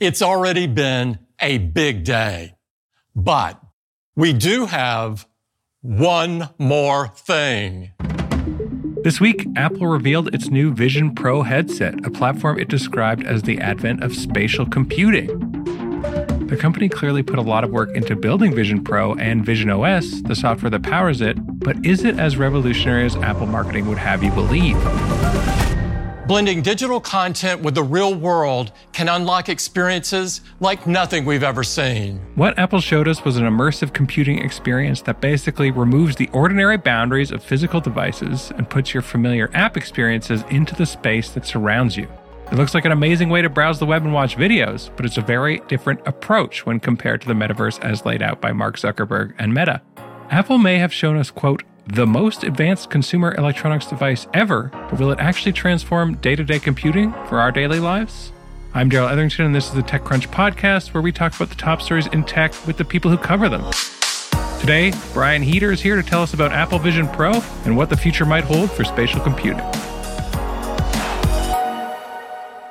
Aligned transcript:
It's 0.00 0.22
already 0.22 0.66
been 0.66 1.18
a 1.40 1.58
big 1.58 2.04
day. 2.04 2.56
But 3.14 3.60
we 4.16 4.32
do 4.32 4.66
have 4.66 5.26
one 5.82 6.48
more 6.58 7.08
thing. 7.08 7.92
This 9.04 9.20
week, 9.20 9.46
Apple 9.54 9.86
revealed 9.86 10.34
its 10.34 10.48
new 10.48 10.72
Vision 10.72 11.14
Pro 11.14 11.42
headset, 11.42 12.04
a 12.06 12.10
platform 12.10 12.58
it 12.58 12.68
described 12.68 13.24
as 13.24 13.42
the 13.42 13.58
advent 13.60 14.02
of 14.02 14.16
spatial 14.16 14.66
computing. 14.66 15.28
The 16.48 16.56
company 16.56 16.88
clearly 16.88 17.22
put 17.22 17.38
a 17.38 17.42
lot 17.42 17.64
of 17.64 17.70
work 17.70 17.90
into 17.94 18.16
building 18.16 18.54
Vision 18.54 18.82
Pro 18.82 19.14
and 19.14 19.44
Vision 19.44 19.70
OS, 19.70 20.22
the 20.22 20.34
software 20.34 20.70
that 20.70 20.82
powers 20.82 21.20
it, 21.20 21.36
but 21.60 21.84
is 21.84 22.04
it 22.04 22.18
as 22.18 22.36
revolutionary 22.36 23.04
as 23.04 23.14
Apple 23.16 23.46
marketing 23.46 23.86
would 23.88 23.98
have 23.98 24.24
you 24.24 24.30
believe? 24.32 24.76
Blending 26.26 26.62
digital 26.62 27.00
content 27.00 27.60
with 27.60 27.74
the 27.74 27.82
real 27.82 28.14
world 28.14 28.72
can 28.94 29.10
unlock 29.10 29.50
experiences 29.50 30.40
like 30.58 30.86
nothing 30.86 31.26
we've 31.26 31.42
ever 31.42 31.62
seen. 31.62 32.18
What 32.34 32.58
Apple 32.58 32.80
showed 32.80 33.08
us 33.08 33.26
was 33.26 33.36
an 33.36 33.44
immersive 33.44 33.92
computing 33.92 34.38
experience 34.38 35.02
that 35.02 35.20
basically 35.20 35.70
removes 35.70 36.16
the 36.16 36.30
ordinary 36.32 36.78
boundaries 36.78 37.30
of 37.30 37.44
physical 37.44 37.78
devices 37.78 38.50
and 38.56 38.70
puts 38.70 38.94
your 38.94 39.02
familiar 39.02 39.50
app 39.52 39.76
experiences 39.76 40.44
into 40.48 40.74
the 40.74 40.86
space 40.86 41.30
that 41.32 41.44
surrounds 41.44 41.94
you. 41.94 42.08
It 42.50 42.54
looks 42.54 42.72
like 42.72 42.86
an 42.86 42.92
amazing 42.92 43.28
way 43.28 43.42
to 43.42 43.50
browse 43.50 43.78
the 43.78 43.86
web 43.86 44.04
and 44.04 44.14
watch 44.14 44.38
videos, 44.38 44.88
but 44.96 45.04
it's 45.04 45.18
a 45.18 45.22
very 45.22 45.58
different 45.68 46.00
approach 46.06 46.64
when 46.64 46.80
compared 46.80 47.20
to 47.20 47.28
the 47.28 47.34
metaverse 47.34 47.84
as 47.84 48.06
laid 48.06 48.22
out 48.22 48.40
by 48.40 48.50
Mark 48.50 48.78
Zuckerberg 48.78 49.34
and 49.38 49.52
Meta. 49.52 49.82
Apple 50.30 50.56
may 50.56 50.78
have 50.78 50.92
shown 50.92 51.18
us, 51.18 51.30
quote, 51.30 51.62
the 51.86 52.06
most 52.06 52.44
advanced 52.44 52.88
consumer 52.88 53.34
electronics 53.34 53.86
device 53.86 54.26
ever, 54.32 54.70
but 54.72 54.98
will 54.98 55.10
it 55.10 55.18
actually 55.18 55.52
transform 55.52 56.16
day 56.16 56.34
to 56.34 56.44
day 56.44 56.58
computing 56.58 57.12
for 57.28 57.38
our 57.38 57.52
daily 57.52 57.78
lives? 57.78 58.32
I'm 58.72 58.88
Darrell 58.88 59.08
Etherington, 59.08 59.44
and 59.46 59.54
this 59.54 59.68
is 59.68 59.74
the 59.74 59.82
TechCrunch 59.82 60.28
podcast 60.28 60.94
where 60.94 61.02
we 61.02 61.12
talk 61.12 61.34
about 61.36 61.50
the 61.50 61.54
top 61.54 61.82
stories 61.82 62.06
in 62.08 62.24
tech 62.24 62.52
with 62.66 62.78
the 62.78 62.84
people 62.84 63.10
who 63.10 63.18
cover 63.18 63.48
them. 63.48 63.70
Today, 64.60 64.92
Brian 65.12 65.42
Heater 65.42 65.72
is 65.72 65.82
here 65.82 65.96
to 65.96 66.02
tell 66.02 66.22
us 66.22 66.32
about 66.32 66.52
Apple 66.52 66.78
Vision 66.78 67.06
Pro 67.08 67.42
and 67.64 67.76
what 67.76 67.90
the 67.90 67.96
future 67.96 68.24
might 68.24 68.44
hold 68.44 68.70
for 68.70 68.82
spatial 68.82 69.20
computing. 69.20 69.58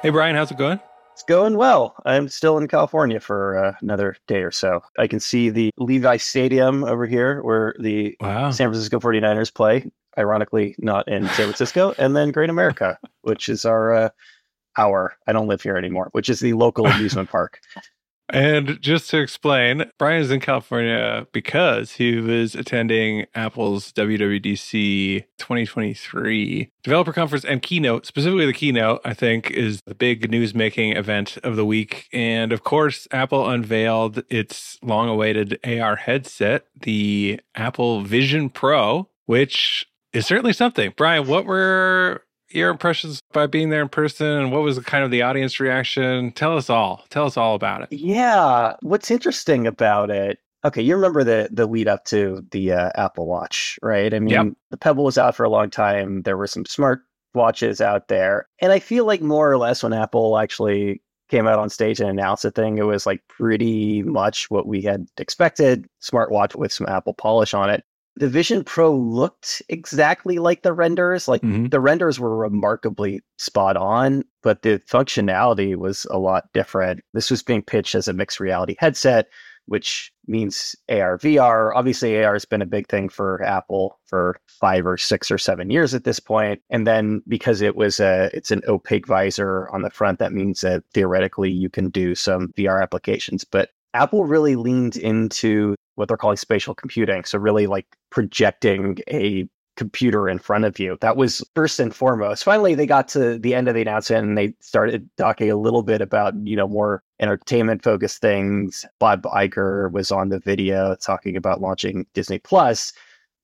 Hey, 0.02 0.10
Brian, 0.10 0.36
how's 0.36 0.52
it 0.52 0.58
going? 0.58 0.80
It's 1.14 1.22
going 1.22 1.58
well. 1.58 1.94
I'm 2.08 2.28
still 2.28 2.58
in 2.58 2.68
California 2.68 3.20
for 3.20 3.56
uh, 3.64 3.76
another 3.82 4.18
day 4.28 4.42
or 4.42 4.50
so. 4.50 4.82
I 4.98 5.06
can 5.06 5.20
see 5.20 5.52
the 5.52 5.70
Levi 5.78 6.18
Stadium 6.18 6.84
over 6.84 7.06
here 7.06 7.44
where 7.44 7.76
the 7.80 8.18
wow. 8.20 8.50
San 8.50 8.70
Francisco 8.70 9.00
49ers 9.00 9.54
play, 9.54 9.92
ironically, 10.18 10.74
not 10.80 11.08
in 11.08 11.28
San 11.28 11.46
Francisco, 11.46 11.94
and 12.00 12.16
then 12.16 12.32
Great 12.32 12.50
America, 12.50 12.98
which 13.22 13.48
is 13.48 13.64
our 13.64 13.94
uh, 13.94 14.10
our 14.76 15.16
I 15.28 15.34
don't 15.34 15.48
live 15.48 15.62
here 15.62 15.78
anymore, 15.78 16.10
which 16.14 16.30
is 16.30 16.40
the 16.40 16.54
local 16.54 16.88
amusement 16.88 17.30
park. 17.30 17.60
And 18.30 18.80
just 18.82 19.10
to 19.10 19.20
explain, 19.20 19.92
Brian 20.00 20.22
is 20.22 20.32
in 20.32 20.40
California 20.40 21.28
because 21.34 21.94
he 21.94 22.16
was 22.16 22.56
attending 22.56 23.26
Apple's 23.36 23.92
WWDC 23.92 25.26
2023 25.38 26.72
developer 26.84 27.14
conference 27.14 27.44
and 27.44 27.62
keynote. 27.62 28.06
Specifically, 28.06 28.46
the 28.46 28.54
keynote, 28.54 29.02
I 29.04 29.14
think, 29.14 29.52
is 29.52 29.82
the 29.86 29.96
big 29.96 30.32
news 30.32 30.56
making 30.56 30.96
event 30.96 31.38
of 31.44 31.56
the 31.56 31.66
week. 31.66 32.08
And 32.14 32.54
of 32.54 32.64
course, 32.64 33.08
Apple 33.12 33.50
unveiled 33.50 34.24
its 34.30 34.78
long 34.82 35.10
awaited 35.10 35.60
AR 35.66 35.98
headset, 35.98 36.66
the 36.80 37.42
Apple 37.56 38.02
Vision 38.02 38.50
Pro, 38.50 39.10
which 39.26 39.86
is 40.14 40.26
certainly 40.26 40.54
something. 40.54 40.94
Brian, 40.96 41.28
what 41.28 41.46
were 41.46 42.24
your 42.54 42.70
impressions 42.70 43.20
by 43.32 43.48
being 43.48 43.70
there 43.70 43.82
in 43.82 43.90
person 43.90 44.28
and 44.28 44.52
what 44.52 44.62
was 44.62 44.76
the 44.76 44.84
kind 44.84 45.04
of 45.04 45.12
the 45.12 45.22
audience 45.22 45.60
reaction? 45.60 46.32
Tell 46.32 46.58
us 46.58 46.70
all. 46.70 47.06
Tell 47.10 47.26
us 47.26 47.38
all 47.38 47.56
about 47.56 47.82
it. 47.82 47.92
Yeah. 47.92 48.74
What's 48.82 49.12
interesting 49.12 49.68
about 49.68 50.10
it? 50.10 50.40
Okay, 50.66 50.82
you 50.82 50.96
remember 50.96 51.26
the 51.26 51.50
the 51.52 51.66
lead 51.66 51.90
up 51.90 52.06
to 52.06 52.46
the 52.52 52.72
uh, 52.72 52.92
Apple 52.96 53.28
Watch, 53.28 53.78
right? 53.82 54.14
I 54.14 54.20
mean, 54.20 54.34
yep. 54.34 54.48
the 54.72 54.78
Pebble 54.78 55.04
was 55.04 55.18
out 55.18 55.36
for 55.36 55.44
a 55.44 55.50
long 55.50 55.70
time. 55.70 56.22
There 56.22 56.38
were 56.38 56.48
some 56.48 56.66
smart 56.66 57.02
watches 57.34 57.82
out 57.82 58.08
there, 58.08 58.48
and 58.62 58.72
I 58.72 58.80
feel 58.80 59.06
like 59.06 59.22
more 59.22 59.52
or 59.52 59.58
less 59.58 59.84
when 59.84 59.92
Apple 59.92 60.38
actually 60.38 61.02
came 61.28 61.48
out 61.48 61.60
on 61.60 61.70
stage 61.70 62.00
and 62.00 62.10
announced 62.10 62.44
the 62.44 62.52
thing, 62.52 62.78
it 62.78 62.84
was 62.84 63.06
like 63.06 63.22
pretty 63.28 64.04
much 64.04 64.50
what 64.50 64.66
we 64.66 64.82
had 64.82 65.06
expected. 65.18 65.86
Smartwatch 66.02 66.56
with 66.56 66.72
some 66.72 66.88
Apple 66.88 67.14
polish 67.14 67.54
on 67.54 67.70
it 67.70 67.84
the 68.16 68.30
Vision 68.30 68.64
Pro 68.64 68.96
looked 68.96 69.62
exactly 69.70 70.38
like 70.38 70.62
the 70.62 70.74
renders. 70.74 71.28
Like 71.28 71.42
mm-hmm. 71.42 71.68
the 71.68 71.80
renders 71.80 72.20
were 72.20 72.36
remarkably 72.36 73.22
spot 73.38 73.76
on, 73.76 74.24
but 74.44 74.62
the 74.62 74.80
functionality 74.90 75.76
was 75.76 76.06
a 76.12 76.20
lot 76.20 76.46
different. 76.54 77.02
This 77.14 77.32
was 77.32 77.42
being 77.42 77.64
pitched 77.64 77.96
as 77.96 78.08
a 78.08 78.14
mixed 78.14 78.40
reality 78.40 78.76
headset, 78.78 79.28
which 79.66 80.12
means 80.28 80.76
AR 80.90 81.18
VR. 81.18 81.72
Obviously, 81.74 82.24
AR 82.24 82.34
has 82.34 82.46
been 82.46 82.62
a 82.62 82.68
big 82.68 82.88
thing 82.88 83.10
for 83.10 83.42
Apple 83.44 84.00
for 84.06 84.38
five 84.48 84.86
or 84.86 84.98
six 84.98 85.32
or 85.32 85.40
seven 85.40 85.72
years 85.72 85.96
at 85.96 86.04
this 86.04 86.20
point. 86.20 86.62
And 86.70 86.86
then 86.86 87.24
because 87.28 87.62
it 87.62 87.76
was 87.76 88.00
a 88.00 88.30
it's 88.34 88.52
an 88.52 88.62
opaque 88.68 89.08
visor 89.08 89.68
on 89.70 89.82
the 89.82 89.90
front, 89.90 90.20
that 90.20 90.34
means 90.34 90.62
that 90.62 90.84
theoretically 90.94 91.50
you 91.50 91.70
can 91.70 91.90
do 91.90 92.14
some 92.14 92.50
VR 92.50 92.82
applications. 92.82 93.44
But 93.44 93.70
Apple 93.94 94.26
really 94.26 94.56
leaned 94.56 94.98
into 94.98 95.76
what 95.96 96.08
they're 96.08 96.18
calling 96.18 96.38
spatial 96.38 96.74
computing. 96.74 97.24
So, 97.24 97.38
really 97.38 97.68
like 97.68 97.86
projecting 98.10 98.98
a 99.10 99.48
computer 99.76 100.30
in 100.30 100.40
front 100.40 100.66
of 100.66 100.80
you. 100.80 100.98
That 101.02 101.18
was 101.18 101.44
first 101.56 101.80
and 101.80 101.96
foremost. 101.96 102.44
Finally, 102.44 102.76
they 102.76 102.86
got 102.86 103.08
to 103.10 103.40
the 103.40 103.56
end 103.56 103.68
of 103.68 103.76
the 103.76 103.82
announcement 103.82 104.28
and 104.28 104.38
they 104.38 104.54
started 104.60 105.10
talking 105.18 105.50
a 105.50 105.56
little 105.56 105.84
bit 105.84 106.02
about, 106.02 106.34
you 106.44 106.56
know, 106.56 106.68
more 106.68 107.02
entertainment 107.20 107.84
focused 107.84 108.22
things. 108.22 108.86
Bob 109.00 109.24
Iger 109.24 109.92
was 109.92 110.12
on 110.12 110.30
the 110.30 110.40
video 110.40 110.96
talking 110.96 111.36
about 111.36 111.62
launching 111.62 112.06
Disney 112.14 112.40
Plus. 112.40 112.94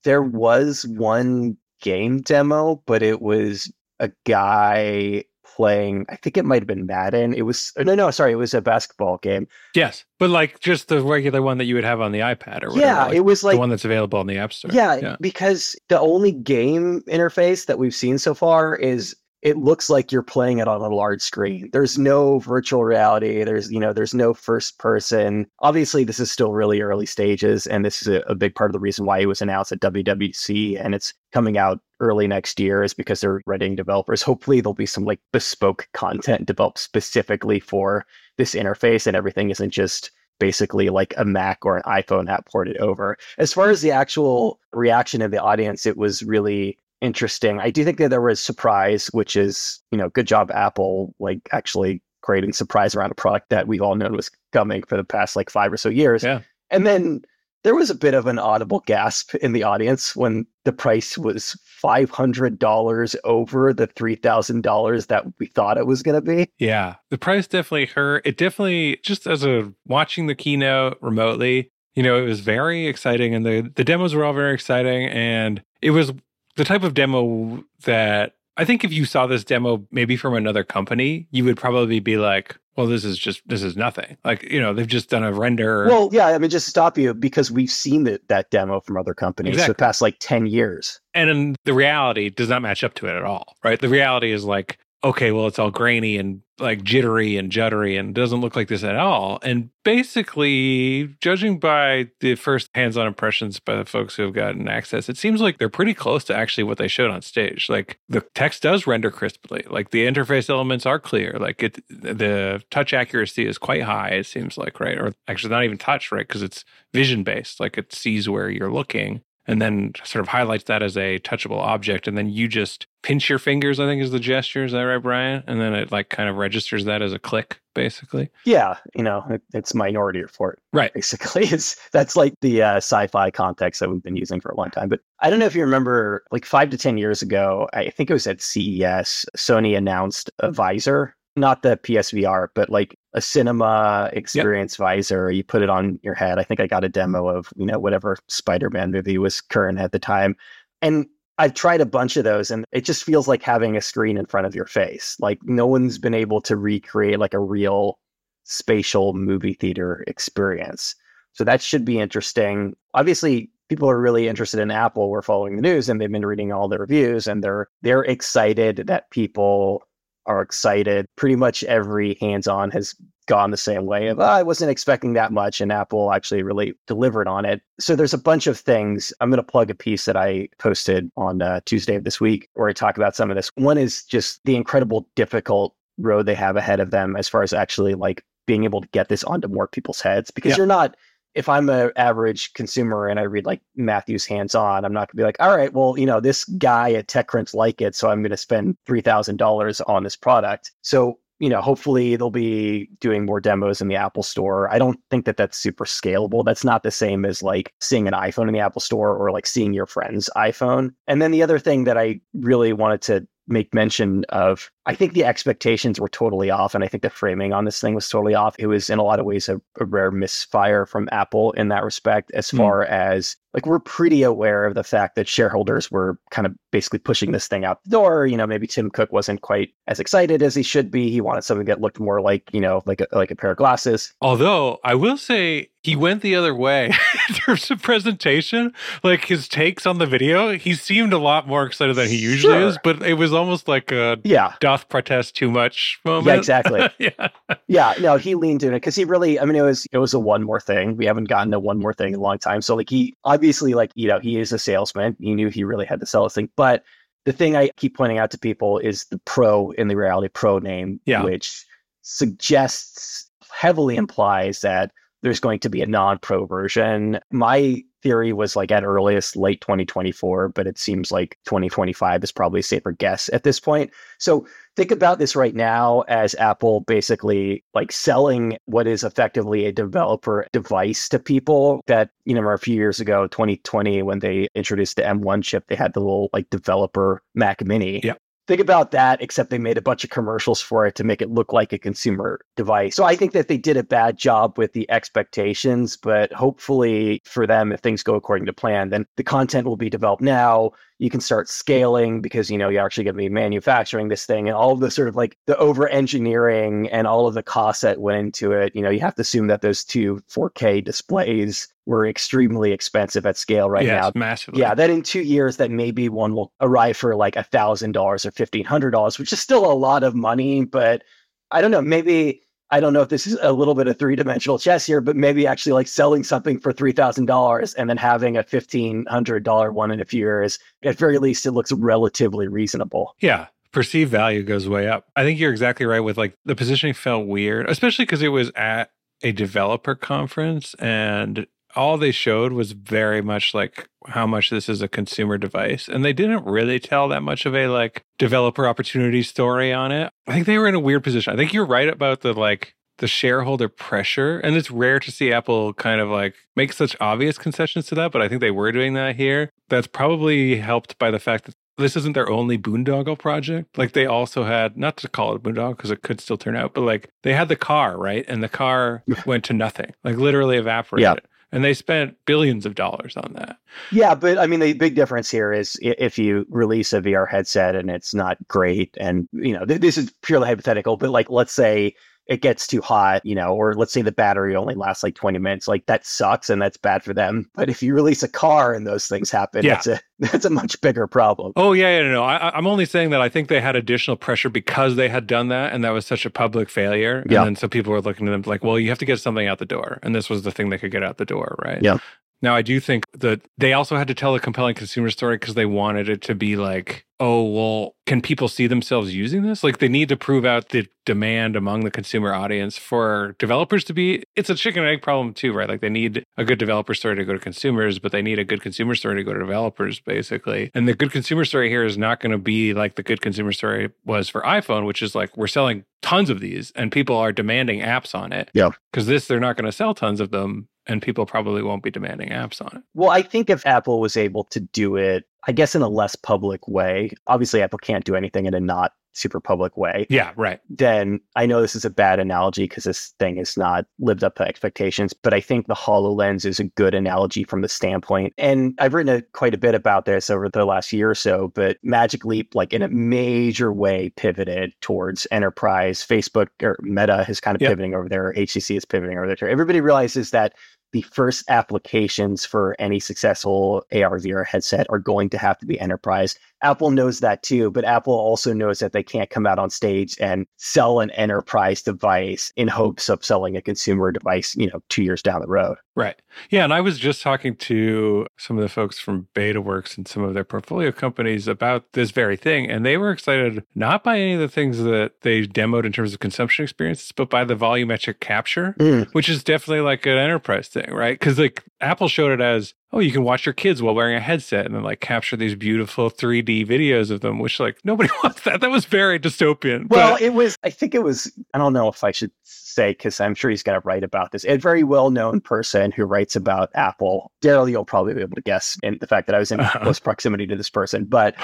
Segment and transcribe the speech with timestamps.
[0.04, 5.24] There was one game demo, but it was a guy
[5.56, 6.06] playing.
[6.08, 7.34] I think it might have been Madden.
[7.34, 9.46] It was no, no, sorry, it was a basketball game.
[9.74, 12.70] Yes, but like just the regular one that you would have on the iPad or
[12.70, 12.80] whatever.
[12.80, 14.70] Yeah, like it was like the one that's available on the App Store.
[14.72, 19.88] Yeah, yeah, because the only game interface that we've seen so far is it looks
[19.88, 21.70] like you're playing it on a large screen.
[21.72, 23.42] There's no virtual reality.
[23.42, 25.46] There's, you know, there's no first person.
[25.60, 28.72] Obviously, this is still really early stages, and this is a, a big part of
[28.74, 32.82] the reason why it was announced at WWDC and it's coming out early next year
[32.82, 34.22] is because they're readying developers.
[34.30, 38.04] Hopefully, there'll be some like bespoke content developed specifically for
[38.36, 42.76] this interface, and everything isn't just basically like a Mac or an iPhone app ported
[42.78, 43.16] over.
[43.38, 47.60] As far as the actual reaction of the audience, it was really interesting.
[47.60, 51.48] I do think that there was surprise, which is, you know, good job, Apple, like
[51.52, 55.36] actually creating surprise around a product that we've all known was coming for the past
[55.36, 56.22] like five or so years.
[56.22, 56.40] Yeah.
[56.70, 57.22] And then
[57.62, 61.56] there was a bit of an audible gasp in the audience when the price was
[61.82, 66.50] $500 over the $3,000 that we thought it was going to be.
[66.58, 66.96] Yeah.
[67.10, 68.26] The price definitely hurt.
[68.26, 73.34] It definitely, just as a watching the keynote remotely, you know, it was very exciting
[73.34, 75.08] and the, the demos were all very exciting.
[75.08, 76.12] And it was
[76.60, 80.62] the type of demo that I think if you saw this demo maybe from another
[80.62, 84.18] company, you would probably be like, well, this is just this is nothing.
[84.26, 85.86] Like, you know, they've just done a render.
[85.86, 89.14] Well, yeah, I mean, just stop you because we've seen that that demo from other
[89.14, 89.72] companies exactly.
[89.72, 91.00] for the past like 10 years.
[91.14, 93.80] And the reality does not match up to it at all, right?
[93.80, 98.14] The reality is like okay, well, it's all grainy and like jittery and juddery and
[98.14, 99.38] doesn't look like this at all.
[99.42, 104.68] And basically, judging by the first hands on impressions by the folks who have gotten
[104.68, 107.68] access, it seems like they're pretty close to actually what they showed on stage.
[107.70, 112.62] Like the text does render crisply, like the interface elements are clear, like it, the
[112.70, 114.98] touch accuracy is quite high, it seems like, right?
[114.98, 116.28] Or actually, not even touch, right?
[116.28, 120.64] Because it's vision based, like it sees where you're looking and then sort of highlights
[120.64, 122.06] that as a touchable object.
[122.06, 124.64] And then you just pinch your fingers, I think is the gesture.
[124.64, 125.42] Is that right, Brian?
[125.46, 128.30] And then it like kind of registers that as a click, basically.
[128.44, 128.76] Yeah.
[128.94, 130.60] You know, it, it's minority report.
[130.72, 130.94] Right.
[130.94, 134.70] Basically, it's that's like the uh, sci-fi context that we've been using for a long
[134.70, 134.88] time.
[134.88, 138.08] But I don't know if you remember, like five to 10 years ago, I think
[138.08, 144.10] it was at CES, Sony announced a visor not the PSVR, but like a cinema
[144.12, 144.86] experience yep.
[144.86, 145.30] visor.
[145.30, 146.38] You put it on your head.
[146.38, 147.38] I think I got a demo mm-hmm.
[147.38, 150.36] of, you know, whatever Spider Man movie was current at the time.
[150.82, 151.06] And
[151.38, 154.26] I've tried a bunch of those and it just feels like having a screen in
[154.26, 155.16] front of your face.
[155.20, 156.02] Like no one's mm-hmm.
[156.02, 157.98] been able to recreate like a real
[158.44, 160.94] spatial movie theater experience.
[161.32, 162.76] So that should be interesting.
[162.94, 165.08] Obviously, people are really interested in Apple.
[165.08, 168.84] We're following the news and they've been reading all the reviews and they're they're excited
[168.88, 169.84] that people
[170.30, 171.06] are excited.
[171.16, 172.94] Pretty much every hands on has
[173.26, 175.60] gone the same way of, oh, I wasn't expecting that much.
[175.60, 177.62] And Apple actually really delivered on it.
[177.78, 179.12] So there's a bunch of things.
[179.20, 182.48] I'm going to plug a piece that I posted on uh, Tuesday of this week
[182.54, 183.50] where I talk about some of this.
[183.56, 187.52] One is just the incredible difficult road they have ahead of them as far as
[187.52, 190.96] actually like being able to get this onto more people's heads because you're not
[191.34, 195.22] if I'm an average consumer and I read like Matthew's hands on, I'm not gonna
[195.22, 198.22] be like, all right, well, you know, this guy at TechCrunch like it, so I'm
[198.22, 200.72] gonna spend three thousand dollars on this product.
[200.82, 204.70] So you know, hopefully they'll be doing more demos in the Apple Store.
[204.70, 206.44] I don't think that that's super scalable.
[206.44, 209.46] That's not the same as like seeing an iPhone in the Apple Store or like
[209.46, 210.90] seeing your friend's iPhone.
[211.08, 215.12] And then the other thing that I really wanted to make mention of I think
[215.12, 218.34] the expectations were totally off, and I think the framing on this thing was totally
[218.34, 218.56] off.
[218.58, 221.84] It was in a lot of ways a, a rare misfire from Apple in that
[221.84, 222.58] respect, as mm.
[222.58, 226.98] far as like we're pretty aware of the fact that shareholders were kind of basically
[226.98, 228.26] pushing this thing out the door.
[228.26, 231.10] You know, maybe Tim Cook wasn't quite as excited as he should be.
[231.10, 233.56] He wanted something that looked more like you know, like a, like a pair of
[233.56, 234.12] glasses.
[234.20, 236.86] Although I will say he went the other way
[237.28, 238.72] in terms of presentation.
[239.02, 242.54] Like his takes on the video, he seemed a lot more excited than he usually
[242.54, 242.68] sure.
[242.68, 242.78] is.
[242.84, 246.26] But it was almost like a yeah doth protest too much moment.
[246.26, 246.88] Yeah, exactly.
[246.98, 247.28] yeah,
[247.68, 247.94] yeah.
[248.00, 249.38] No, he leaned in it because he really.
[249.38, 250.96] I mean, it was it was a one more thing.
[250.96, 252.62] We haven't gotten a one more thing in a long time.
[252.62, 255.16] So like he obviously like you know he is a salesman.
[255.20, 256.84] He knew he really had to sell this thing, but.
[257.26, 260.58] The thing I keep pointing out to people is the pro in the reality pro
[260.58, 261.22] name, yeah.
[261.22, 261.66] which
[262.00, 264.90] suggests heavily implies that
[265.22, 267.20] there's going to be a non-pro version.
[267.30, 272.60] My theory was like at earliest late 2024, but it seems like 2025 is probably
[272.60, 273.90] a safer guess at this point.
[274.18, 279.72] So think about this right now as Apple basically like selling what is effectively a
[279.72, 284.96] developer device to people that, you know, a few years ago, 2020, when they introduced
[284.96, 288.00] the M1 chip, they had the little like developer Mac mini.
[288.02, 288.14] Yeah.
[288.50, 291.30] Think about that, except they made a bunch of commercials for it to make it
[291.30, 292.96] look like a consumer device.
[292.96, 297.46] So I think that they did a bad job with the expectations, but hopefully for
[297.46, 301.08] them, if things go according to plan, then the content will be developed now you
[301.08, 304.54] can start scaling because you know you're actually going to be manufacturing this thing and
[304.54, 308.02] all of the sort of like the over engineering and all of the costs that
[308.02, 308.76] went into it.
[308.76, 313.38] You know you have to assume that those two 4k displays were extremely expensive at
[313.38, 314.12] scale right yes, now.
[314.14, 314.60] massively.
[314.60, 318.26] Yeah that in two years that maybe one will arrive for like a thousand dollars
[318.26, 321.02] or fifteen hundred dollars which is still a lot of money but
[321.50, 322.42] i don't know maybe
[322.72, 325.16] I don't know if this is a little bit of three dimensional chess here, but
[325.16, 329.42] maybe actually like selling something for three thousand dollars and then having a fifteen hundred
[329.42, 330.58] dollar one in a few years.
[330.84, 333.16] At very least, it looks relatively reasonable.
[333.20, 335.06] Yeah, perceived value goes way up.
[335.16, 338.50] I think you're exactly right with like the positioning felt weird, especially because it was
[338.54, 338.90] at
[339.22, 341.46] a developer conference and
[341.76, 346.04] all they showed was very much like how much this is a consumer device and
[346.04, 350.32] they didn't really tell that much of a like developer opportunity story on it i
[350.32, 353.08] think they were in a weird position i think you're right about the like the
[353.08, 357.86] shareholder pressure and it's rare to see apple kind of like make such obvious concessions
[357.86, 361.18] to that but i think they were doing that here that's probably helped by the
[361.18, 363.78] fact that this isn't their only boondoggle project.
[363.78, 366.74] Like they also had, not to call it boondoggle because it could still turn out,
[366.74, 368.22] but like they had the car, right?
[368.28, 371.20] And the car went to nothing, like literally evaporated.
[371.22, 373.58] Yeah and they spent billions of dollars on that.
[373.90, 377.74] Yeah, but I mean, the big difference here is if you release a VR headset
[377.74, 381.52] and it's not great, and you know, th- this is purely hypothetical, but like, let's
[381.52, 381.94] say
[382.30, 385.40] it gets too hot, you know, or let's say the battery only lasts like 20
[385.40, 387.50] minutes, like that sucks and that's bad for them.
[387.56, 389.74] But if you release a car and those things happen, yeah.
[389.74, 391.52] that's a that's a much bigger problem.
[391.56, 392.22] Oh yeah, yeah, no, no.
[392.22, 395.48] I, am only saying that I think they had additional pressure because they had done
[395.48, 397.18] that, and that was such a public failure.
[397.18, 397.42] And yeah.
[397.42, 399.58] then so people were looking at them like, well, you have to get something out
[399.58, 401.82] the door, and this was the thing they could get out the door, right?
[401.82, 401.98] Yeah.
[402.42, 405.54] Now, I do think that they also had to tell a compelling consumer story because
[405.54, 409.62] they wanted it to be like, oh, well, can people see themselves using this?
[409.62, 413.92] Like, they need to prove out the demand among the consumer audience for developers to
[413.92, 414.22] be.
[414.36, 415.68] It's a chicken and egg problem, too, right?
[415.68, 418.44] Like, they need a good developer story to go to consumers, but they need a
[418.44, 420.70] good consumer story to go to developers, basically.
[420.74, 423.52] And the good consumer story here is not going to be like the good consumer
[423.52, 427.32] story was for iPhone, which is like, we're selling tons of these and people are
[427.32, 428.50] demanding apps on it.
[428.54, 428.70] Yeah.
[428.90, 431.90] Because this, they're not going to sell tons of them and people probably won't be
[431.90, 432.82] demanding apps on it.
[432.94, 436.16] Well, I think if Apple was able to do it, I guess in a less
[436.16, 440.06] public way, obviously Apple can't do anything in a not super public way.
[440.08, 440.60] Yeah, right.
[440.68, 444.36] Then I know this is a bad analogy because this thing has not lived up
[444.36, 448.34] to expectations, but I think the HoloLens is a good analogy from the standpoint.
[448.38, 451.48] And I've written a, quite a bit about this over the last year or so,
[451.54, 456.06] but Magic Leap, like in a major way, pivoted towards enterprise.
[456.06, 457.70] Facebook or Meta is kind of yep.
[457.70, 458.32] pivoting over there.
[458.36, 459.48] HTC is pivoting over there.
[459.48, 460.54] Everybody realizes that
[460.92, 465.78] the first applications for any successful AR VR headset are going to have to be
[465.78, 466.38] enterprise.
[466.62, 470.16] Apple knows that too, but Apple also knows that they can't come out on stage
[470.20, 475.02] and sell an enterprise device in hopes of selling a consumer device, you know, 2
[475.02, 475.76] years down the road.
[475.96, 476.16] Right.
[476.50, 480.22] Yeah, and I was just talking to some of the folks from BetaWorks and some
[480.22, 484.34] of their portfolio companies about this very thing, and they were excited not by any
[484.34, 488.20] of the things that they demoed in terms of consumption experiences, but by the volumetric
[488.20, 489.12] capture, mm.
[489.12, 491.18] which is definitely like an enterprise thing, right?
[491.18, 494.20] Because like Apple showed it as oh, you can watch your kids while wearing a
[494.20, 498.42] headset and then like capture these beautiful 3D videos of them, which like nobody wants
[498.42, 498.60] that.
[498.60, 499.88] That was very dystopian.
[499.88, 500.22] Well, but...
[500.22, 502.32] it was, I think it was, I don't know if I should
[502.70, 504.44] say, because I'm sure he's going to write about this.
[504.46, 507.32] A very well known person who writes about Apple.
[507.40, 509.80] Darrell, you'll probably be able to guess in the fact that I was in uh-huh.
[509.80, 511.34] close proximity to this person, but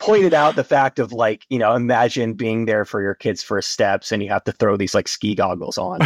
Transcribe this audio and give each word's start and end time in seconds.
pointed 0.00 0.34
out 0.34 0.56
the 0.56 0.64
fact 0.64 0.98
of 0.98 1.12
like, 1.12 1.46
you 1.48 1.58
know, 1.58 1.74
imagine 1.74 2.34
being 2.34 2.66
there 2.66 2.84
for 2.84 3.02
your 3.02 3.14
kids' 3.14 3.42
first 3.42 3.70
steps 3.70 4.12
and 4.12 4.22
you 4.22 4.28
have 4.28 4.44
to 4.44 4.52
throw 4.52 4.76
these 4.76 4.94
like 4.94 5.08
ski 5.08 5.34
goggles 5.34 5.78
on. 5.78 6.00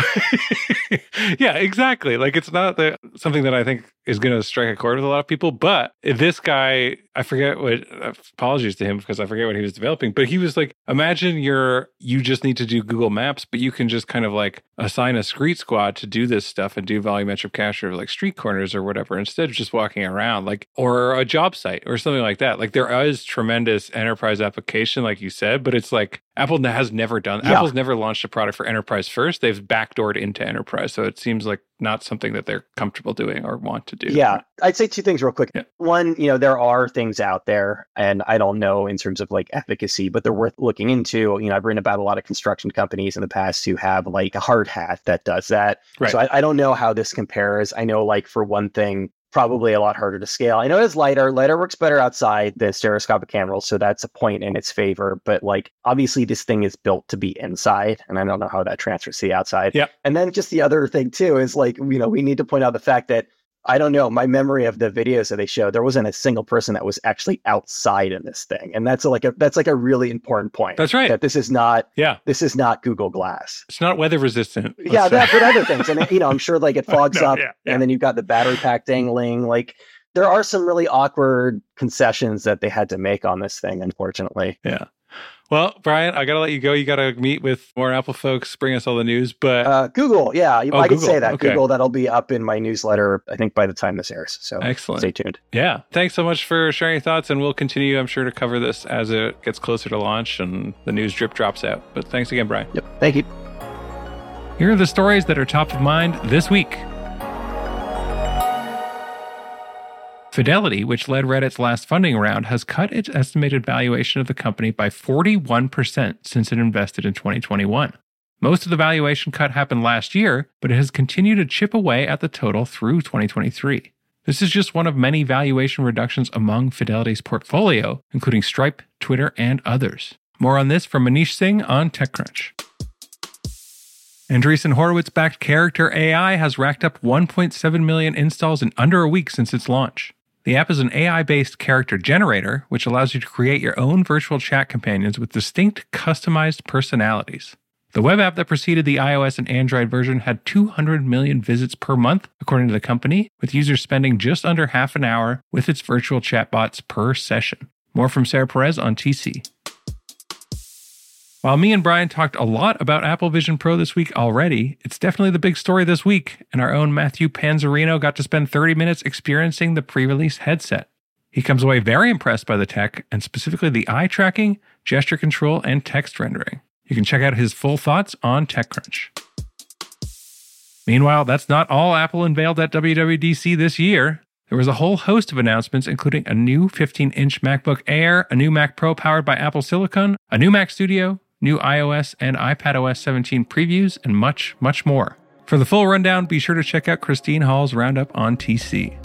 yeah, 1.39 1.55
exactly. 1.55 2.17
Like 2.17 2.37
it's 2.37 2.53
not 2.53 2.77
the, 2.77 2.97
something 3.17 3.45
that 3.45 3.55
I 3.55 3.65
think 3.65 3.85
is 4.07 4.19
going 4.19 4.35
to 4.35 4.43
strike 4.43 4.69
a 4.69 4.77
chord 4.77 4.97
with 4.97 5.05
a 5.05 5.09
lot 5.09 5.21
of 5.21 5.27
people. 5.27 5.53
But 5.53 5.93
this 6.03 6.41
guy, 6.41 6.97
I 7.15 7.23
forget 7.23 7.59
what. 7.59 7.85
Uh, 7.93 8.13
apologies 8.33 8.77
to 8.77 8.85
him 8.85 8.99
because 8.99 9.21
I 9.21 9.27
forget 9.27 9.47
what 9.47 9.57
he 9.57 9.63
was 9.63 9.73
developing. 9.73 10.13
But 10.13 10.27
he 10.27 10.39
was 10.39 10.57
like, 10.57 10.75
imagine 10.89 11.39
you're 11.39 11.89
you 11.99 12.23
just 12.23 12.45
need 12.45 12.57
to 12.57 12.67
do 12.67 12.83
Google 12.83 13.11
Maps, 13.11 13.45
but 13.45 13.61
you 13.61 13.71
can 13.71 13.89
just 13.89 14.09
kind 14.09 14.25
of 14.25 14.33
like 14.33 14.63
assign 14.79 15.17
a 15.17 15.23
street 15.23 15.59
squad 15.59 15.97
to 15.97 16.07
do 16.07 16.27
this 16.27 16.47
stuff 16.47 16.77
and 16.77 16.87
do 16.87 17.03
volumetric 17.03 17.53
capture 17.53 17.89
of 17.89 17.97
like 17.97 18.09
street 18.09 18.37
corners 18.37 18.75
or 18.75 18.83
whatever 18.83 19.19
instead 19.19 19.51
of 19.51 19.55
just 19.55 19.73
walking 19.73 20.05
around, 20.05 20.45
like 20.45 20.69
or 20.77 21.19
a 21.19 21.25
job 21.25 21.55
site 21.55 21.83
or 21.87 21.99
something 21.99 22.23
like 22.23 22.39
that. 22.39 22.59
Like 22.59 22.73
there 22.73 22.91
is 23.05 23.25
tremendous 23.25 23.91
enterprise 23.95 24.41
application, 24.41 25.03
like 25.03 25.21
you 25.21 25.31
said, 25.31 25.63
but 25.63 25.75
it's 25.75 25.93
like 25.93 26.23
Apple 26.37 26.63
has 26.63 26.91
never 26.93 27.21
done. 27.21 27.43
Yeah. 27.45 27.53
Apple's 27.53 27.75
never 27.75 27.95
launched 27.95 28.25
a 28.25 28.29
product 28.29 28.57
for 28.57 28.65
enterprise 28.65 29.07
first. 29.07 29.43
They've 29.43 29.63
backdoored 29.63 30.17
into 30.17 30.47
enterprise, 30.47 30.93
so 30.93 31.03
it 31.03 31.19
seems 31.19 31.45
like 31.45 31.61
not 31.79 32.03
something 32.03 32.33
that 32.33 32.47
they're 32.47 32.65
comfortable 32.77 33.13
doing 33.13 33.45
or 33.45 33.59
want 33.59 33.87
to 33.89 33.97
do. 33.97 34.09
Yeah, 34.09 34.41
I'd 34.63 34.77
say 34.77 34.87
two 34.87 35.03
things 35.03 35.23
real 35.23 35.33
quick. 35.33 35.51
Yeah. 35.55 35.65
One, 35.77 36.15
you 36.17 36.29
know, 36.29 36.39
there 36.39 36.59
are 36.59 36.89
things 36.89 37.21
out 37.21 37.45
there, 37.45 37.87
and 37.97 38.23
I 38.27 38.39
don't 38.39 38.59
know 38.59 38.87
in 38.87 38.97
terms 38.97 39.21
of 39.21 39.31
like 39.31 39.51
efficacy, 39.53 40.09
but 40.09 40.25
they're 40.25 40.33
worth 40.33 40.55
looking 40.57 40.89
into. 40.89 41.39
You 41.41 41.51
know, 41.51 41.57
I've 41.57 41.67
written 41.67 41.79
about 41.79 41.99
a 41.99 42.03
lot 42.03 42.17
of 42.17 42.25
construction 42.25 42.71
companies 42.71 43.15
in 43.17 43.21
the 43.21 43.29
past 43.29 43.65
who 43.67 43.77
have 43.77 44.07
like 44.07 44.35
a 44.35 44.41
hard 44.41 44.69
hat 44.69 45.01
that 45.05 45.25
does 45.25 45.49
that. 45.49 45.81
Right. 46.01 46.11
So 46.11 46.19
I, 46.19 46.39
I 46.39 46.41
don't 46.41 46.57
know 46.57 46.73
how 46.73 46.95
this 46.95 47.13
compares. 47.13 47.75
I 47.77 47.85
know, 47.85 48.07
like 48.07 48.27
for 48.27 48.43
one 48.43 48.71
thing, 48.71 49.11
probably 49.33 49.73
a 49.73 49.81
lot 49.81 49.97
harder 49.97 50.19
to 50.19 50.27
scale. 50.27 50.59
I 50.59 50.69
know 50.69 50.79
it's 50.79 50.95
LiDAR. 50.95 51.33
LiDAR 51.33 51.59
works 51.59 51.75
better 51.75 51.99
outside 51.99 52.53
the 52.57 52.73
stereoscopic 52.73 53.29
cameras, 53.29 53.65
so 53.65 53.79
that's 53.79 54.05
a 54.05 54.09
point 54.09 54.45
in 54.45 54.57
its 54.57 54.71
favor. 54.71 55.21
But 55.25 55.43
like 55.43 55.73
obviously 55.85 56.25
this 56.25 56.45
thing 56.45 56.63
is 56.63 56.77
built 56.77 57.09
to 57.09 57.17
be 57.17 57.39
inside, 57.41 58.03
and 58.09 58.19
I 58.19 58.25
don't 58.25 58.41
know 58.41 58.49
how 58.49 58.63
that 58.63 58.79
transfers 58.79 59.19
to 59.19 59.27
the 59.27 59.33
outside. 59.33 59.75
Yeah. 59.75 59.87
And 60.05 60.15
then 60.17 60.31
just 60.33 60.51
the 60.51 60.61
other 60.61 60.87
thing 60.87 61.11
too 61.11 61.39
is 61.39 61.57
like, 61.57 61.79
you 61.79 61.99
know, 61.99 62.09
we 62.09 62.23
need 62.23 62.37
to 62.39 62.45
point 62.45 62.63
out 62.63 62.75
the 62.75 62.79
fact 62.79 63.09
that 63.09 63.27
I 63.67 63.79
don't 63.79 63.93
know. 63.93 64.11
My 64.11 64.27
memory 64.27 64.65
of 64.65 64.79
the 64.81 64.91
videos 64.91 65.29
that 65.29 65.37
they 65.37 65.47
showed, 65.47 65.73
there 65.73 65.83
wasn't 65.83 66.09
a 66.09 66.13
single 66.13 66.43
person 66.43 66.75
that 66.75 66.85
was 66.85 66.99
actually 67.05 67.41
outside 67.47 68.11
in 68.11 68.25
this 68.25 68.45
thing, 68.45 68.73
and 68.75 68.87
that's 68.87 69.05
like 69.05 69.25
a 69.25 69.33
that's 69.37 69.57
like 69.57 69.69
a 69.69 69.75
really 69.75 70.11
important 70.11 70.53
point. 70.53 70.77
That's 70.77 70.93
right. 70.93 71.09
That 71.09 71.21
this 71.21 71.37
is 71.37 71.51
not 71.51 71.89
yeah 71.97 72.19
this 72.25 72.43
is 72.43 72.57
not 72.57 72.83
Google 72.83 73.11
Glass. 73.11 73.65
It's 73.69 73.81
not 73.81 73.99
weather 73.99 74.19
resistant. 74.19 74.75
Yeah, 74.85 75.09
that 75.09 75.31
but 75.33 75.43
other 75.43 75.65
things, 75.65 75.89
and 75.89 76.11
you 76.11 76.19
know 76.19 76.29
I'm 76.29 76.39
sure 76.39 76.59
like 76.59 76.77
it 76.77 76.87
fogs 76.87 77.21
no, 77.21 77.29
up, 77.29 77.39
yeah, 77.39 77.53
yeah. 77.65 77.73
and 77.73 77.83
then 77.83 77.89
you've 77.89 78.01
got 78.01 78.17
the 78.17 78.23
battery 78.23 78.57
pack 78.57 78.85
dangling. 78.85 79.47
Like 79.47 79.77
there 80.15 80.27
are 80.27 80.43
some 80.43 80.67
really 80.67 80.89
awkward 80.89 81.63
concessions 81.77 82.45
that 82.45 82.61
they 82.61 82.69
had 82.69 82.89
to 82.91 82.99
make 82.99 83.25
on 83.25 83.41
this 83.41 83.61
thing, 83.61 83.83
unfortunately. 83.83 84.59
Yeah. 84.65 84.87
Well, 85.53 85.79
Brian, 85.83 86.15
I 86.15 86.25
got 86.25 86.33
to 86.33 86.41
let 86.41 86.51
you 86.51 86.61
go. 86.61 86.73
You 86.73 86.87
got 86.87 86.97
to 86.97 87.13
meet 87.13 87.43
with 87.43 87.75
more 87.77 87.93
Apple 87.93 88.15
folks, 88.15 88.57
bring 88.57 88.75
us 88.75 88.87
all 88.87 88.97
the 88.97 89.05
news. 89.05 89.35
But 89.35 89.67
uh, 89.67 89.89
Google, 89.89 90.35
yeah, 90.35 90.63
oh, 90.73 90.79
I 90.79 90.89
can 90.89 90.97
say 90.97 91.19
that. 91.19 91.35
Okay. 91.35 91.49
Google, 91.49 91.69
that'll 91.69 91.91
be 91.91 92.09
up 92.09 92.33
in 92.33 92.43
my 92.43 92.59
newsletter, 92.59 93.23
I 93.29 93.37
think, 93.37 93.53
by 93.53 93.67
the 93.67 93.75
time 93.75 93.99
this 93.99 94.11
airs. 94.11 94.39
So 94.41 94.61
excellent. 94.61 95.03
Stay 95.03 95.13
tuned. 95.13 95.39
Yeah. 95.53 95.83
Thanks 95.91 96.15
so 96.15 96.25
much 96.25 96.47
for 96.47 96.73
sharing 96.73 96.95
your 96.95 97.01
thoughts. 97.03 97.29
And 97.29 97.39
we'll 97.39 97.53
continue, 97.53 97.99
I'm 97.99 98.07
sure, 98.07 98.25
to 98.25 98.33
cover 98.33 98.59
this 98.59 98.87
as 98.87 99.11
it 99.11 99.43
gets 99.43 99.59
closer 99.59 99.91
to 99.91 99.99
launch 99.99 100.41
and 100.41 100.73
the 100.87 100.93
news 100.93 101.13
drip 101.13 101.35
drops 101.35 101.65
out. 101.65 101.83
But 101.93 102.09
thanks 102.09 102.33
again, 102.33 102.49
Brian. 102.49 102.67
Yep. 102.73 102.85
Thank 102.99 103.17
you. 103.17 103.25
Here 104.57 104.73
are 104.73 104.77
the 104.77 104.87
stories 104.87 105.27
that 105.27 105.37
are 105.37 105.45
top 105.45 105.75
of 105.75 105.83
mind 105.83 106.15
this 106.31 106.49
week. 106.49 106.79
Fidelity, 110.33 110.83
which 110.83 111.09
led 111.09 111.27
Reddit's 111.27 111.59
last 111.59 111.87
funding 111.87 112.17
round, 112.17 112.47
has 112.47 112.65
cut 112.65 112.91
its 112.91 113.11
estimated 113.11 113.67
valuation 113.67 114.19
of 114.19 114.29
the 114.29 114.35
company 114.35 114.71
by 114.71 114.89
41% 114.89 116.17
since 116.23 116.51
it 116.51 116.59
invested 116.59 117.05
in 117.05 117.13
2021. 117.13 117.93
Most 118.41 118.65
of 118.65 118.71
the 118.71 118.77
valuation 118.77 119.31
cut 119.31 119.51
happened 119.51 119.83
last 119.83 120.15
year, 120.15 120.49
but 120.63 120.71
it 120.71 120.77
has 120.77 120.91
continued 120.91 121.37
to 121.37 121.45
chip 121.45 121.75
away 121.75 122.09
at 122.09 122.21
the 122.21 122.29
total 122.29 122.65
through 122.65 123.03
2023. 123.03 123.93
This 124.25 124.41
is 124.41 124.49
just 124.49 124.75
one 124.75 124.87
of 124.87 124.97
many 124.97 125.23
valuation 125.23 125.85
reductions 125.85 126.31
among 126.33 126.71
Fidelity's 126.71 127.21
portfolio, 127.21 128.01
including 128.13 128.41
Stripe, 128.41 128.81
Twitter, 129.01 129.35
and 129.37 129.61
others. 129.67 130.15
More 130.41 130.57
on 130.57 130.69
this 130.69 130.87
from 130.87 131.05
Manish 131.05 131.35
Singh 131.35 131.63
on 131.63 131.91
TechCrunch. 131.91 132.53
Andreessen 134.31 134.73
Horowitz 134.73 135.11
backed 135.11 135.41
Character 135.41 135.93
AI 135.95 136.37
has 136.37 136.57
racked 136.57 136.85
up 136.85 137.03
1.7 137.03 137.85
million 137.85 138.15
installs 138.15 138.63
in 138.63 138.73
under 138.79 139.03
a 139.03 139.09
week 139.09 139.29
since 139.29 139.53
its 139.53 139.69
launch. 139.69 140.15
The 140.45 140.57
app 140.57 140.71
is 140.71 140.81
an 140.81 140.93
AI 140.93 141.23
based 141.23 141.59
character 141.59 141.97
generator, 141.97 142.67
which 142.69 142.87
allows 142.87 143.15
you 143.15 143.21
to 143.21 143.27
create 143.27 143.61
your 143.61 143.79
own 143.79 144.03
virtual 144.03 144.41
chat 144.41 144.69
companions 144.69 145.19
with 145.19 145.31
distinct, 145.31 145.91
customized 145.93 146.65
personalities. 146.67 147.57
The 147.93 148.03
web 148.03 148.19
app 148.19 148.37
that 148.37 148.49
preceded 148.49 148.85
the 148.85 148.97
iOS 148.97 149.39
and 149.39 149.49
Android 149.51 149.91
version 149.91 150.21
had 150.21 150.45
200 150.47 151.07
million 151.07 151.43
visits 151.43 151.75
per 151.75 151.95
month, 151.95 152.29
according 152.41 152.69
to 152.69 152.73
the 152.73 152.81
company, 152.81 153.29
with 153.41 153.55
users 153.55 153.83
spending 153.83 154.19
just 154.19 154.45
under 154.45 154.69
half 154.69 154.97
an 154.97 155.05
hour 155.05 155.43
with 155.53 155.69
its 155.69 155.83
virtual 155.83 156.21
chatbots 156.21 156.81
per 156.89 157.13
session. 157.13 157.69
More 157.95 158.09
from 158.09 158.25
Sarah 158.25 158.47
Perez 158.47 158.79
on 158.79 158.97
TC. 158.97 159.47
While 161.43 161.57
me 161.57 161.73
and 161.73 161.83
Brian 161.83 162.09
talked 162.09 162.37
a 162.37 162.45
lot 162.45 162.81
about 162.81 163.03
Apple 163.03 163.29
Vision 163.29 163.59
Pro 163.59 163.77
this 163.77 163.97
week 163.97 164.17
already, 164.17 164.79
it's 164.83 164.97
definitely 164.97 165.33
the 165.33 165.41
big 165.41 165.57
story 165.57 165.83
this 165.83 166.05
week, 166.05 166.39
and 166.53 166.63
our 166.63 166.73
own 166.73 166.95
Matthew 166.95 167.29
Panzarino 167.29 168.01
got 168.01 168.15
to 168.15 168.23
spend 168.23 168.49
30 168.49 168.77
minutes 168.77 169.03
experiencing 169.03 169.75
the 169.75 169.83
pre 169.83 170.07
release 170.07 170.37
headset. 170.37 170.89
He 171.33 171.43
comes 171.43 171.65
away 171.65 171.81
very 171.81 172.11
impressed 172.11 172.47
by 172.47 172.57
the 172.57 172.65
tech, 172.65 173.07
and 173.11 173.25
specifically 173.25 173.71
the 173.71 173.89
eye 173.89 174.07
tracking, 174.07 174.61
gesture 174.85 175.17
control, 175.17 175.61
and 175.65 175.85
text 175.85 176.21
rendering. 176.21 176.61
You 176.85 176.95
can 176.95 177.03
check 177.03 177.23
out 177.23 177.35
his 177.35 177.53
full 177.53 177.77
thoughts 177.77 178.15
on 178.23 178.47
TechCrunch. 178.47 179.09
Meanwhile, 180.87 181.25
that's 181.25 181.49
not 181.49 181.69
all 181.69 181.97
Apple 181.97 182.23
unveiled 182.23 182.61
at 182.61 182.71
WWDC 182.71 183.57
this 183.57 183.81
year. 183.81 184.23
There 184.49 184.59
was 184.59 184.69
a 184.69 184.75
whole 184.75 184.97
host 184.97 185.33
of 185.33 185.39
announcements, 185.39 185.89
including 185.89 186.23
a 186.29 186.35
new 186.35 186.69
15 186.69 187.11
inch 187.13 187.43
MacBook 187.43 187.81
Air, 187.89 188.29
a 188.31 188.37
new 188.37 188.53
Mac 188.53 188.77
Pro 188.77 188.95
powered 188.95 189.25
by 189.25 189.35
Apple 189.35 189.63
Silicon, 189.63 190.17
a 190.31 190.39
new 190.39 190.53
Mac 190.53 190.71
Studio, 190.71 191.19
new 191.43 191.59
iOS 191.59 192.15
and 192.19 192.37
iPadOS 192.37 192.97
17 192.97 193.45
previews, 193.45 193.99
and 194.05 194.17
much, 194.17 194.57
much 194.61 194.87
more. 194.87 195.19
For 195.45 195.59
the 195.59 195.67
full 195.67 195.87
rundown, 195.87 196.25
be 196.25 196.39
sure 196.39 196.55
to 196.55 196.63
check 196.63 196.89
out 196.89 197.03
Christine 197.03 197.43
Hall's 197.43 197.75
Roundup 197.75 198.17
on 198.17 198.39
TC. 198.39 198.97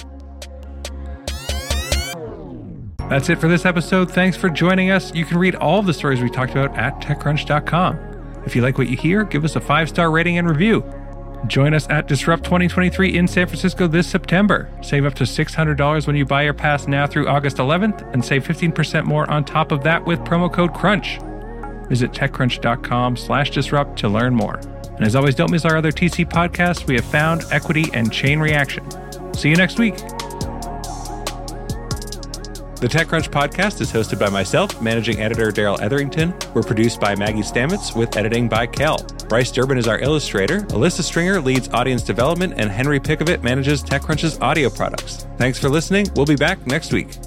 That's 3.10 3.30
it 3.30 3.40
for 3.40 3.48
this 3.48 3.66
episode. 3.66 4.12
Thanks 4.12 4.36
for 4.38 4.50
joining 4.50 4.92
us. 4.92 5.14
You 5.16 5.26
can 5.26 5.38
read 5.38 5.56
all 5.56 5.80
of 5.80 5.86
the 5.86 5.94
stories 5.94 6.22
we 6.22 6.30
talked 6.30 6.52
about 6.52 6.78
at 6.78 7.00
TechCrunch.com. 7.02 8.44
If 8.46 8.56
you 8.56 8.62
like 8.62 8.78
what 8.78 8.90
you 8.90 8.98
hear, 8.98 9.24
give 9.24 9.44
us 9.44 9.56
a 9.56 9.62
five 9.62 9.90
star 9.90 10.12
rating 10.12 10.38
and 10.38 10.50
review. 10.50 10.84
Join 11.46 11.74
us 11.74 11.88
at 11.90 12.08
Disrupt 12.08 12.44
2023 12.44 13.18
in 13.18 13.28
San 13.28 13.48
Francisco 13.48 13.88
this 13.88 14.08
September. 14.08 14.70
Save 14.82 15.06
up 15.06 15.14
to 15.16 15.24
$600 15.24 16.08
when 16.08 16.16
you 16.16 16.26
buy 16.26 16.44
your 16.44 16.54
pass 16.54 16.88
now 16.88 17.06
through 17.08 17.28
August 17.28 17.58
11th 17.58 18.12
and 18.14 18.24
save 18.24 18.46
15% 18.46 19.06
more 19.06 19.30
on 19.30 19.46
top 19.46 19.72
of 19.72 19.84
that 19.84 20.04
with 20.06 20.20
promo 20.22 20.52
code 20.52 20.74
CRUNCH. 20.74 21.20
Visit 21.90 22.12
techcrunch.com 22.12 23.18
slash 23.18 23.52
disrupt 23.52 23.98
to 24.00 24.10
learn 24.10 24.36
more. 24.36 24.60
And 24.98 25.06
as 25.06 25.16
always, 25.16 25.36
don't 25.36 25.52
miss 25.52 25.66
our 25.66 25.78
other 25.78 25.92
TC 25.92 26.28
podcasts. 26.28 26.88
We 26.88 26.96
have 26.96 27.06
Found, 27.06 27.44
Equity, 27.52 27.86
and 27.94 28.12
Chain 28.12 28.40
Reaction. 28.40 28.84
See 29.34 29.50
you 29.50 29.56
next 29.56 29.78
week. 29.78 29.96
The 32.80 32.88
TechCrunch 32.88 33.30
podcast 33.32 33.82
is 33.82 33.92
hosted 33.92 34.20
by 34.20 34.30
myself, 34.30 34.80
managing 34.84 35.20
editor 35.20 35.52
Darrell 35.52 35.82
Etherington. 35.82 36.32
We're 36.54 36.62
produced 36.62 37.00
by 37.00 37.16
Maggie 37.16 37.40
Stamets 37.40 37.96
with 37.96 38.16
editing 38.16 38.48
by 38.48 38.68
Kel. 38.68 39.00
Bryce 39.28 39.52
Durbin 39.52 39.80
is 39.80 39.88
our 39.88 39.98
illustrator. 40.00 40.62
Alyssa 40.62 41.02
Stringer 41.02 41.42
leads 41.42 41.70
audience 41.70 42.04
development, 42.04 42.54
and 42.58 42.70
Henry 42.70 43.00
Pickavet 43.00 43.42
manages 43.42 43.84
TechCrunch's 43.84 44.40
audio 44.42 44.70
products. 44.70 45.26
Thanks 45.38 45.58
for 45.58 45.70
listening. 45.70 46.08
We'll 46.16 46.28
be 46.28 46.36
back 46.36 46.68
next 46.68 46.94
week. 46.94 47.18